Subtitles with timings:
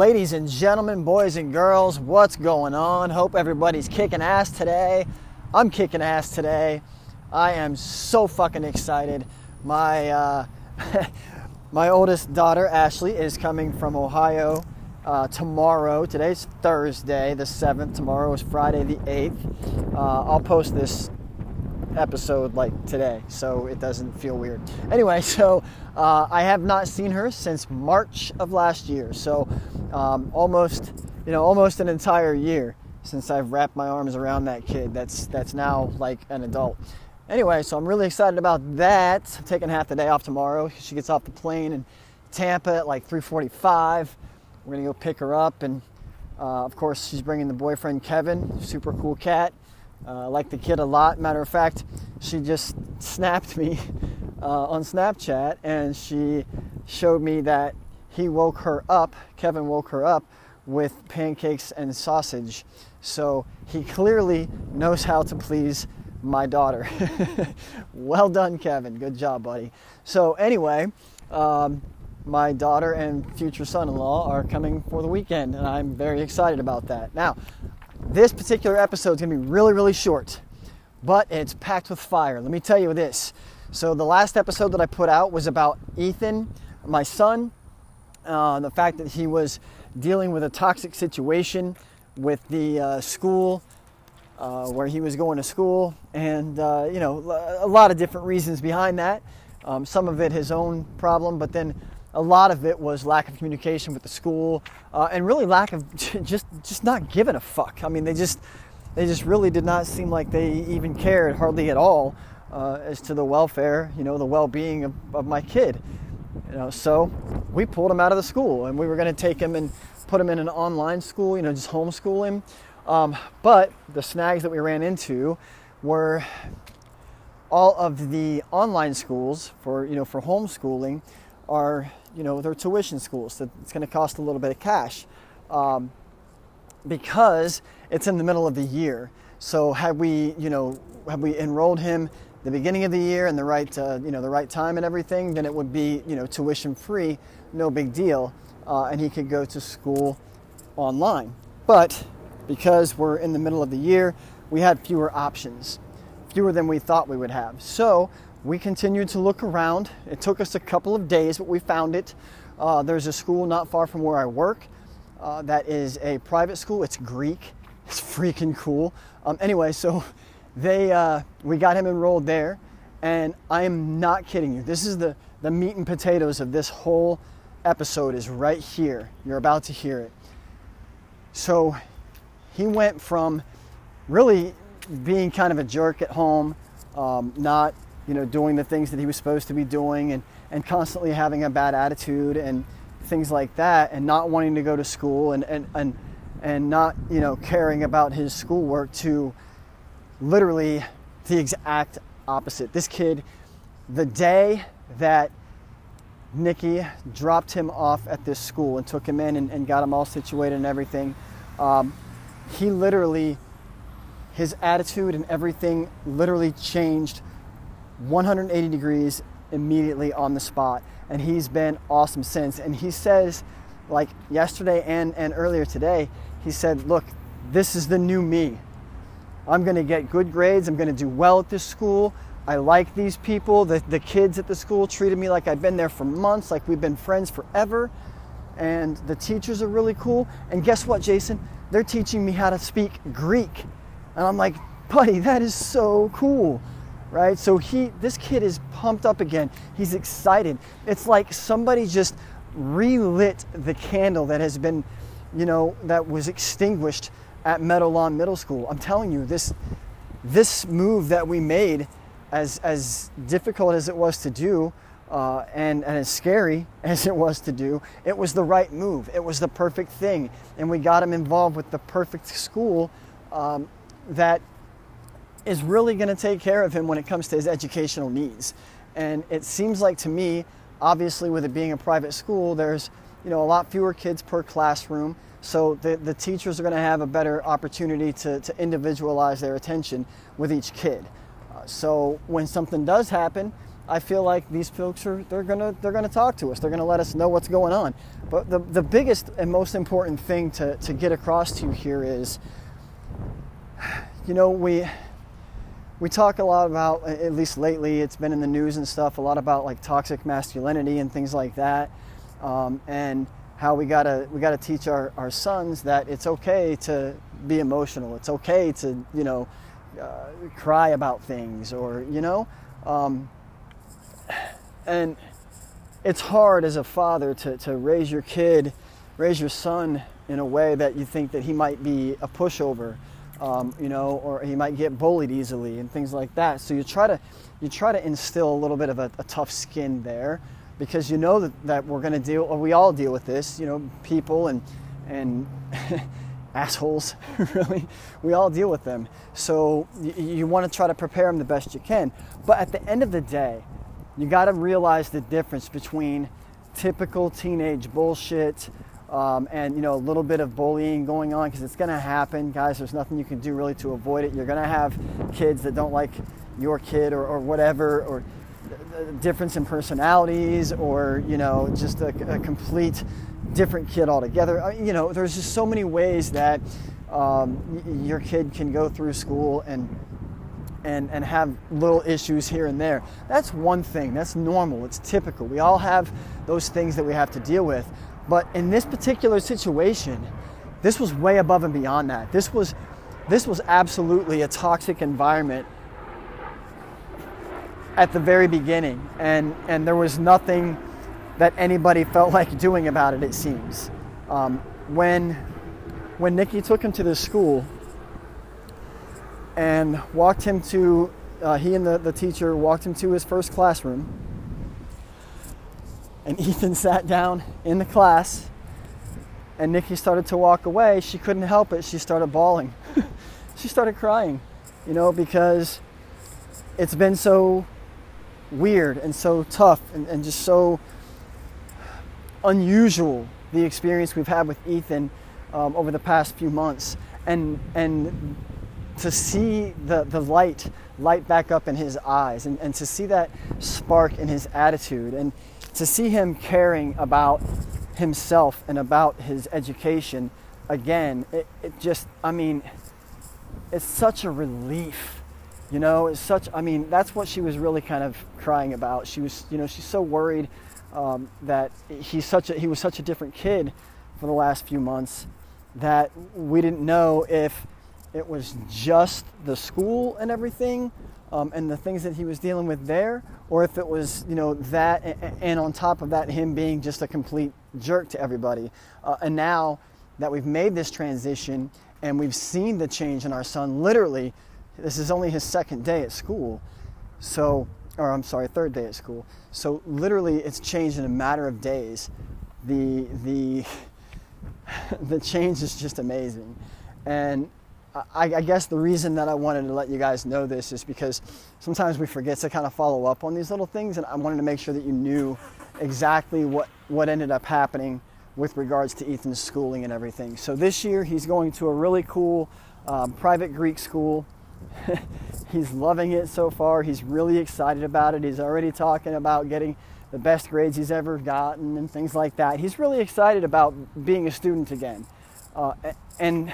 [0.00, 3.10] Ladies and gentlemen, boys and girls, what's going on?
[3.10, 5.04] Hope everybody's kicking ass today.
[5.52, 6.80] I'm kicking ass today.
[7.30, 9.26] I am so fucking excited.
[9.62, 10.46] My uh,
[11.72, 14.64] my oldest daughter Ashley is coming from Ohio
[15.04, 16.06] uh, tomorrow.
[16.06, 17.94] Today's Thursday, the seventh.
[17.94, 19.36] Tomorrow is Friday, the eighth.
[19.94, 21.10] Uh, I'll post this
[21.98, 24.62] episode like today, so it doesn't feel weird.
[24.90, 25.62] Anyway, so
[25.94, 29.46] uh, I have not seen her since March of last year, so
[29.92, 30.92] um, almost,
[31.26, 34.92] you know, almost an entire year since I've wrapped my arms around that kid.
[34.92, 36.76] That's that's now like an adult.
[37.28, 39.36] Anyway, so I'm really excited about that.
[39.38, 40.68] I'm taking half the day off tomorrow.
[40.68, 41.84] She gets off the plane in
[42.32, 44.16] Tampa at like 3:45.
[44.64, 45.82] We're gonna go pick her up, and
[46.38, 49.52] uh, of course, she's bringing the boyfriend Kevin, super cool cat.
[50.06, 51.20] Uh, I like the kid a lot.
[51.20, 51.84] Matter of fact,
[52.20, 53.78] she just snapped me
[54.42, 56.44] uh, on Snapchat and she
[56.86, 57.74] showed me that
[58.10, 60.24] he woke her up, Kevin woke her up
[60.66, 62.64] with pancakes and sausage.
[63.00, 65.86] So he clearly knows how to please
[66.22, 66.88] my daughter.
[67.94, 68.98] well done, Kevin.
[68.98, 69.72] Good job, buddy.
[70.04, 70.92] So, anyway,
[71.30, 71.82] um,
[72.24, 76.20] my daughter and future son in law are coming for the weekend, and I'm very
[76.20, 77.14] excited about that.
[77.14, 77.36] Now,
[78.08, 80.40] this particular episode is going to be really, really short,
[81.02, 82.40] but it's packed with fire.
[82.40, 83.32] Let me tell you this.
[83.72, 86.52] So, the last episode that I put out was about Ethan,
[86.84, 87.52] my son,
[88.26, 89.60] uh, the fact that he was
[89.98, 91.76] dealing with a toxic situation
[92.16, 93.62] with the uh, school
[94.38, 97.18] uh, where he was going to school, and uh, you know,
[97.60, 99.22] a lot of different reasons behind that.
[99.64, 101.74] Um, some of it his own problem, but then
[102.14, 104.62] a lot of it was lack of communication with the school
[104.92, 105.84] uh, and really lack of
[106.24, 107.80] just just not giving a fuck.
[107.84, 108.40] I mean, they just
[108.94, 112.16] they just really did not seem like they even cared hardly at all
[112.52, 115.80] uh, as to the welfare, you know, the well-being of, of my kid.
[116.50, 117.10] You know, so
[117.52, 119.70] we pulled him out of the school and we were going to take him and
[120.06, 122.42] put him in an online school, you know, just homeschool him.
[122.86, 125.38] Um, but the snags that we ran into
[125.82, 126.24] were
[127.50, 131.02] all of the online schools for you know for homeschooling
[131.48, 133.34] are you know, they're tuition schools.
[133.34, 135.06] So it's going to cost a little bit of cash
[135.50, 135.90] um,
[136.86, 139.10] because it's in the middle of the year.
[139.38, 142.10] So had we, you know, had we enrolled him
[142.44, 144.86] the beginning of the year and the right, uh, you know, the right time and
[144.86, 147.18] everything, then it would be, you know, tuition free,
[147.52, 148.32] no big deal,
[148.66, 150.18] uh, and he could go to school
[150.76, 151.34] online.
[151.66, 152.06] But
[152.48, 154.14] because we're in the middle of the year,
[154.50, 155.78] we had fewer options,
[156.32, 157.60] fewer than we thought we would have.
[157.60, 158.10] So
[158.42, 159.90] we continued to look around.
[160.10, 162.14] It took us a couple of days, but we found it.
[162.58, 164.66] Uh, there's a school not far from where I work
[165.20, 166.82] uh, that is a private school.
[166.82, 167.52] It's Greek.
[167.86, 168.94] It's freaking cool.
[169.26, 170.02] Um, anyway, so
[170.56, 172.58] they uh, we got him enrolled there,
[173.02, 174.62] and I am not kidding you.
[174.62, 177.18] This is the the meat and potatoes of this whole
[177.64, 179.10] episode is right here.
[179.24, 180.12] You're about to hear it.
[181.32, 181.76] So
[182.54, 183.42] he went from
[184.08, 184.54] really
[185.04, 186.56] being kind of a jerk at home,
[186.96, 187.74] um, not
[188.10, 191.12] you know, doing the things that he was supposed to be doing and, and constantly
[191.12, 192.64] having a bad attitude and
[193.04, 195.96] things like that and not wanting to go to school and, and, and,
[196.42, 199.32] and not, you know, caring about his schoolwork to
[200.20, 200.84] literally
[201.26, 202.72] the exact opposite.
[202.72, 203.22] This kid,
[203.88, 204.64] the day
[204.98, 205.30] that
[206.32, 209.92] Nikki dropped him off at this school and took him in and, and got him
[209.92, 211.14] all situated and everything,
[211.58, 211.92] um,
[212.58, 213.36] he literally,
[214.34, 217.20] his attitude and everything literally changed
[217.98, 220.82] 180 degrees immediately on the spot.
[221.08, 222.60] And he's been awesome since.
[222.60, 223.42] And he says,
[223.88, 226.08] like yesterday and, and earlier today,
[226.44, 227.04] he said, Look,
[227.50, 228.58] this is the new me.
[229.48, 230.68] I'm going to get good grades.
[230.68, 232.14] I'm going to do well at this school.
[232.46, 233.64] I like these people.
[233.64, 236.66] The, the kids at the school treated me like I've been there for months, like
[236.68, 237.90] we've been friends forever.
[238.56, 240.28] And the teachers are really cool.
[240.50, 241.40] And guess what, Jason?
[241.70, 243.64] They're teaching me how to speak Greek.
[244.16, 244.56] And I'm like,
[244.88, 246.60] buddy, that is so cool
[247.10, 247.38] right?
[247.38, 249.50] So he, this kid is pumped up again.
[249.76, 250.58] He's excited.
[250.86, 252.14] It's like somebody just
[252.54, 254.84] relit the candle that has been,
[255.36, 257.10] you know, that was extinguished
[257.44, 258.66] at Meadowlawn Middle School.
[258.70, 259.52] I'm telling you, this,
[260.24, 261.88] this move that we made,
[262.32, 264.72] as as difficult as it was to do,
[265.10, 269.10] uh, and, and as scary as it was to do, it was the right move.
[269.14, 270.30] It was the perfect thing.
[270.58, 272.90] And we got him involved with the perfect school
[273.32, 273.68] um,
[274.10, 274.40] that
[275.46, 278.54] is really going to take care of him when it comes to his educational needs.
[278.94, 280.44] And it seems like to me,
[280.80, 282.90] obviously, with it being a private school, there's
[283.24, 286.78] you know a lot fewer kids per classroom, so the, the teachers are going to
[286.78, 290.04] have a better opportunity to, to individualize their attention
[290.36, 291.04] with each kid.
[291.54, 293.52] Uh, so when something does happen,
[293.88, 296.60] I feel like these folks are they're gonna they're gonna talk to us.
[296.60, 297.92] They're gonna let us know what's going on.
[298.30, 302.04] But the the biggest and most important thing to to get across to you here
[302.04, 302.38] is,
[304.28, 304.86] you know, we
[305.98, 309.18] we talk a lot about at least lately it's been in the news and stuff
[309.18, 311.90] a lot about like toxic masculinity and things like that,
[312.42, 313.26] um, and
[313.56, 317.14] how we gotta we gotta teach our, our sons that it's okay to
[317.46, 318.16] be emotional.
[318.16, 319.46] It's okay to you know
[320.00, 322.48] uh, cry about things or you know.
[322.86, 323.28] Um,
[324.86, 325.16] and
[326.04, 328.72] it's hard as a father to, to raise your kid,
[329.18, 332.96] raise your son in a way that you think that he might be a pushover,
[333.40, 336.60] um, you know, or he might get bullied easily and things like that.
[336.60, 337.20] So you try to
[337.60, 340.40] you try to instill a little bit of a, a tough skin there
[340.80, 343.60] because you know that, that we're going to deal, or we all deal with this,
[343.60, 344.62] you know, people and
[345.06, 345.46] and
[346.54, 347.14] assholes,
[347.54, 347.86] really.
[348.22, 349.06] We all deal with them.
[349.34, 352.10] So you, you want to try to prepare them the best you can.
[352.46, 353.62] But at the end of the day,
[354.16, 356.30] you got to realize the difference between
[356.74, 358.70] typical teenage bullshit
[359.10, 361.98] um, and you know a little bit of bullying going on because it's going to
[361.98, 364.96] happen guys there's nothing you can do really to avoid it you're going to have
[365.34, 366.12] kids that don't like
[366.60, 368.22] your kid or, or whatever or
[369.20, 373.04] difference in personalities or you know just a, a complete
[373.54, 376.60] different kid altogether uh, you know there's just so many ways that
[377.10, 379.88] um, your kid can go through school and
[380.84, 383.02] and, and have little issues here and there.
[383.28, 384.14] That's one thing.
[384.14, 384.84] That's normal.
[384.84, 385.46] It's typical.
[385.46, 386.10] We all have
[386.46, 387.86] those things that we have to deal with.
[388.28, 390.24] But in this particular situation,
[390.82, 392.32] this was way above and beyond that.
[392.32, 392.74] This was
[393.28, 395.66] this was absolutely a toxic environment
[398.00, 400.76] at the very beginning and and there was nothing
[401.38, 403.90] that anybody felt like doing about it it seems
[404.28, 404.58] um,
[404.88, 405.36] when
[406.20, 407.64] when Nikki took him to the school
[409.56, 411.10] and walked him to,
[411.42, 414.06] uh, he and the, the teacher walked him to his first classroom.
[416.26, 418.48] And Ethan sat down in the class,
[419.58, 421.00] and Nikki started to walk away.
[421.00, 421.84] She couldn't help it.
[421.84, 422.74] She started bawling.
[423.56, 424.40] she started crying,
[424.86, 425.80] you know, because
[426.76, 427.64] it's been so
[428.52, 430.80] weird and so tough and, and just so
[432.44, 435.10] unusual the experience we've had with Ethan
[435.52, 436.96] um, over the past few months.
[437.26, 438.36] And, and
[438.98, 443.06] to see the, the light light back up in his eyes and, and to see
[443.06, 445.32] that spark in his attitude and
[445.74, 447.40] to see him caring about
[447.96, 450.30] himself and about his education
[450.68, 452.62] again it, it just i mean
[453.72, 455.19] it's such a relief
[455.70, 459.06] you know it's such i mean that's what she was really kind of crying about
[459.06, 460.48] she was you know she's so worried
[460.92, 461.70] um, that
[462.00, 463.72] he's such a he was such a different kid
[464.18, 465.26] for the last few months
[465.76, 467.66] that we didn't know if
[468.12, 470.90] it was just the school and everything
[471.32, 474.34] um, and the things that he was dealing with there, or if it was, you
[474.34, 478.70] know, that and, on top of that, him being just a complete jerk to everybody.
[479.04, 479.78] Uh, and now
[480.18, 481.70] that we've made this transition
[482.02, 484.32] and we've seen the change in our son, literally,
[484.82, 486.60] this is only his second day at school.
[487.18, 487.66] So,
[487.98, 489.26] or I'm sorry, third day at school.
[489.50, 492.10] So literally, it's changed in a matter of days.
[492.64, 493.64] The the
[495.02, 496.56] the change is just amazing,
[497.06, 497.50] and
[497.94, 500.84] I, I, guess the reason that I wanted to let you guys know this is
[500.84, 501.22] because
[501.58, 504.36] sometimes we forget to kind of follow up on these little things, and I wanted
[504.36, 505.36] to make sure that you knew
[505.80, 508.00] exactly what, what ended up happening
[508.36, 510.36] with regards to Ethan's schooling and everything.
[510.36, 512.48] So this year he's going to a really cool
[512.86, 514.24] um, private Greek school.
[515.52, 516.82] he's loving it so far.
[516.82, 518.24] He's really excited about it.
[518.24, 519.76] He's already talking about getting
[520.10, 522.60] the best grades he's ever gotten and things like that.
[522.60, 523.74] He's really excited about
[524.04, 525.06] being a student again.
[525.54, 525.74] Uh,
[526.18, 526.52] and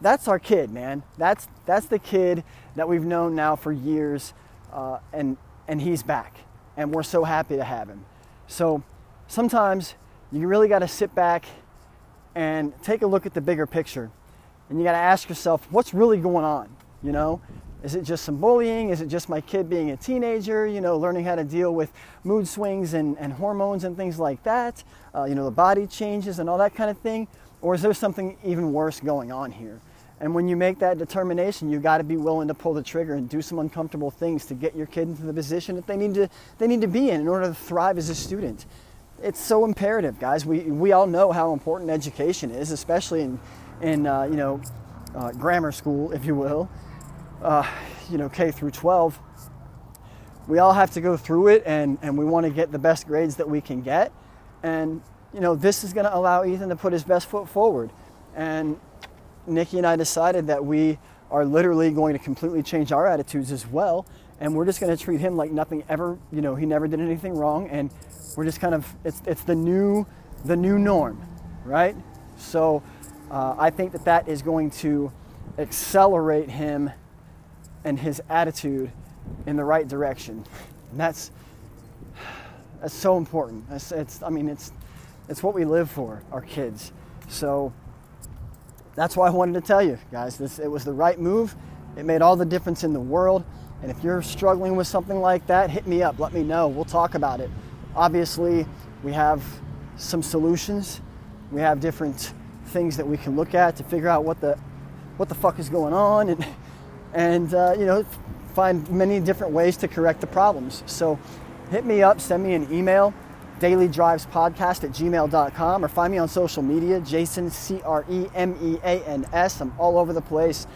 [0.00, 1.02] that's our kid, man.
[1.18, 2.44] That's that's the kid
[2.76, 4.34] that we've known now for years,
[4.72, 6.36] uh, and and he's back,
[6.76, 8.04] and we're so happy to have him.
[8.46, 8.82] So
[9.28, 9.94] sometimes
[10.30, 11.46] you really got to sit back
[12.34, 14.10] and take a look at the bigger picture,
[14.68, 16.74] and you got to ask yourself, what's really going on?
[17.04, 17.40] You know,
[17.82, 18.88] is it just some bullying?
[18.88, 20.66] Is it just my kid being a teenager?
[20.66, 21.92] You know, learning how to deal with
[22.24, 24.82] mood swings and, and hormones and things like that.
[25.14, 27.28] Uh, you know, the body changes and all that kind of thing.
[27.60, 29.80] Or is there something even worse going on here?
[30.20, 33.14] And when you make that determination, you got to be willing to pull the trigger
[33.14, 36.14] and do some uncomfortable things to get your kid into the position that they need
[36.14, 38.64] to they need to be in in order to thrive as a student.
[39.22, 40.46] It's so imperative, guys.
[40.46, 43.40] We we all know how important education is, especially in
[43.82, 44.62] in uh, you know
[45.14, 46.68] uh, grammar school, if you will,
[47.44, 47.66] uh,
[48.10, 49.18] you know K through 12.
[50.46, 53.06] We all have to go through it, and and we want to get the best
[53.06, 54.12] grades that we can get,
[54.62, 55.00] and
[55.32, 57.90] you know this is going to allow Ethan to put his best foot forward,
[58.34, 58.78] and
[59.46, 60.98] Nikki and I decided that we
[61.30, 64.06] are literally going to completely change our attitudes as well
[64.40, 67.00] and we're just going to treat him like nothing ever, you know, he never did
[67.00, 67.90] anything wrong, and
[68.36, 70.06] we're just kind of it's it's the new
[70.44, 71.22] the new norm,
[71.64, 71.96] right?
[72.36, 72.82] So
[73.30, 75.12] uh, I think that that is going to
[75.58, 76.90] accelerate him
[77.84, 78.90] and his attitude
[79.46, 80.44] in the right direction,
[80.90, 81.30] and that's
[82.80, 83.64] that's so important.
[83.70, 84.72] It's, it's I mean it's
[85.28, 86.92] it's what we live for, our kids.
[87.28, 87.72] So
[88.94, 91.54] that's why I wanted to tell you guys this it was the right move.
[91.96, 93.44] It made all the difference in the world.
[93.82, 96.18] And if you're struggling with something like that, hit me up.
[96.18, 96.68] Let me know.
[96.68, 97.50] We'll talk about it.
[97.94, 98.66] Obviously,
[99.02, 99.44] we have
[99.96, 101.00] some solutions.
[101.52, 102.32] We have different
[102.66, 104.58] things that we can look at to figure out what the
[105.16, 106.44] what the fuck is going on and
[107.14, 108.04] and uh, you know
[108.54, 110.82] find many different ways to correct the problems.
[110.86, 111.18] So
[111.70, 113.12] hit me up, send me an email,
[113.60, 118.78] dailydrivespodcast at gmail.com, or find me on social media, Jason, C R E M E
[118.84, 119.60] A N S.
[119.60, 120.66] I'm all over the place.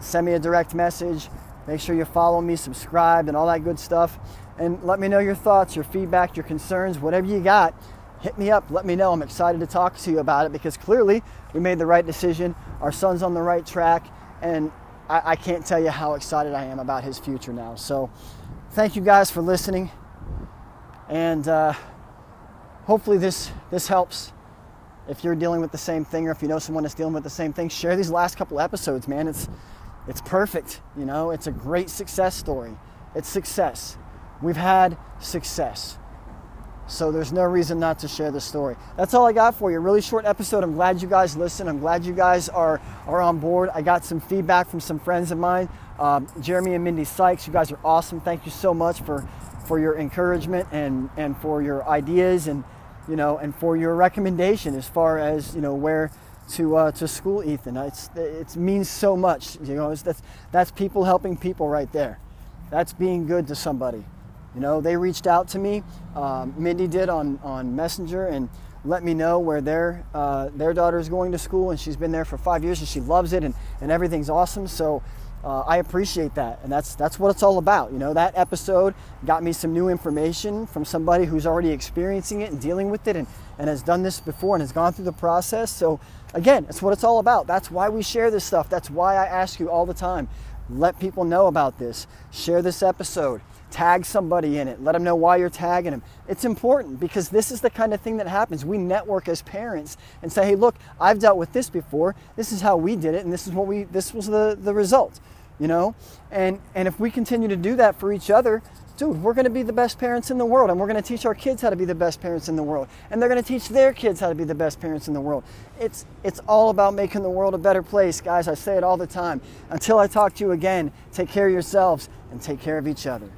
[0.00, 1.28] Send me a direct message.
[1.68, 4.18] Make sure you follow me, subscribe, and all that good stuff.
[4.58, 7.74] And let me know your thoughts, your feedback, your concerns, whatever you got.
[8.20, 8.70] Hit me up.
[8.70, 9.12] Let me know.
[9.12, 11.22] I'm excited to talk to you about it because clearly
[11.52, 12.54] we made the right decision.
[12.80, 14.06] Our son's on the right track,
[14.40, 14.72] and
[15.08, 17.74] I, I can't tell you how excited I am about his future now.
[17.74, 18.10] So,
[18.70, 19.90] thank you guys for listening,
[21.08, 21.74] and uh,
[22.84, 24.32] hopefully this this helps.
[25.08, 27.24] If you're dealing with the same thing, or if you know someone that's dealing with
[27.24, 29.28] the same thing, share these last couple episodes, man.
[29.28, 29.48] It's
[30.08, 30.80] it's perfect.
[30.96, 32.76] You know, it's a great success story.
[33.14, 33.96] It's success.
[34.40, 35.98] We've had success.
[36.88, 38.76] So there's no reason not to share the story.
[38.96, 39.78] That's all I got for you.
[39.78, 40.62] Really short episode.
[40.62, 41.68] I'm glad you guys listen.
[41.68, 43.70] I'm glad you guys are, are on board.
[43.72, 47.46] I got some feedback from some friends of mine, um, Jeremy and Mindy Sykes.
[47.46, 48.20] You guys are awesome.
[48.20, 49.26] Thank you so much for,
[49.66, 52.64] for your encouragement and, and for your ideas and
[53.08, 56.10] you know and for your recommendation as far as you know where
[56.50, 57.76] to uh, to school, Ethan.
[57.76, 59.56] It's it means so much.
[59.62, 62.18] You know, that's that's people helping people right there.
[62.70, 64.04] That's being good to somebody.
[64.54, 65.82] You know, they reached out to me.
[66.14, 68.48] Um, Mindy did on on Messenger and
[68.84, 72.12] let me know where their uh, their daughter is going to school, and she's been
[72.12, 74.66] there for five years and she loves it, and and everything's awesome.
[74.66, 75.02] So.
[75.44, 77.90] Uh, I appreciate that, and that's that's what it's all about.
[77.90, 78.94] You know, that episode
[79.26, 83.16] got me some new information from somebody who's already experiencing it and dealing with it,
[83.16, 83.26] and,
[83.58, 85.72] and has done this before and has gone through the process.
[85.72, 85.98] So
[86.34, 87.46] Again, that's what it's all about.
[87.46, 88.68] That's why we share this stuff.
[88.68, 90.28] That's why I ask you all the time
[90.70, 92.06] let people know about this.
[92.30, 93.42] Share this episode.
[93.72, 94.82] Tag somebody in it.
[94.82, 96.02] Let them know why you're tagging them.
[96.28, 98.66] It's important because this is the kind of thing that happens.
[98.66, 102.14] We network as parents and say, hey, look, I've dealt with this before.
[102.36, 104.74] This is how we did it, and this is what we this was the, the
[104.74, 105.20] result.
[105.58, 105.94] You know?
[106.30, 108.62] And and if we continue to do that for each other,
[108.98, 111.06] dude, we're going to be the best parents in the world and we're going to
[111.06, 113.42] teach our kids how to be the best parents in the world and they're going
[113.42, 115.44] to teach their kids how to be the best parents in the world.
[115.80, 118.48] It's it's all about making the world a better place, guys.
[118.48, 119.40] I say it all the time.
[119.70, 123.06] Until I talk to you again, take care of yourselves and take care of each
[123.06, 123.30] other.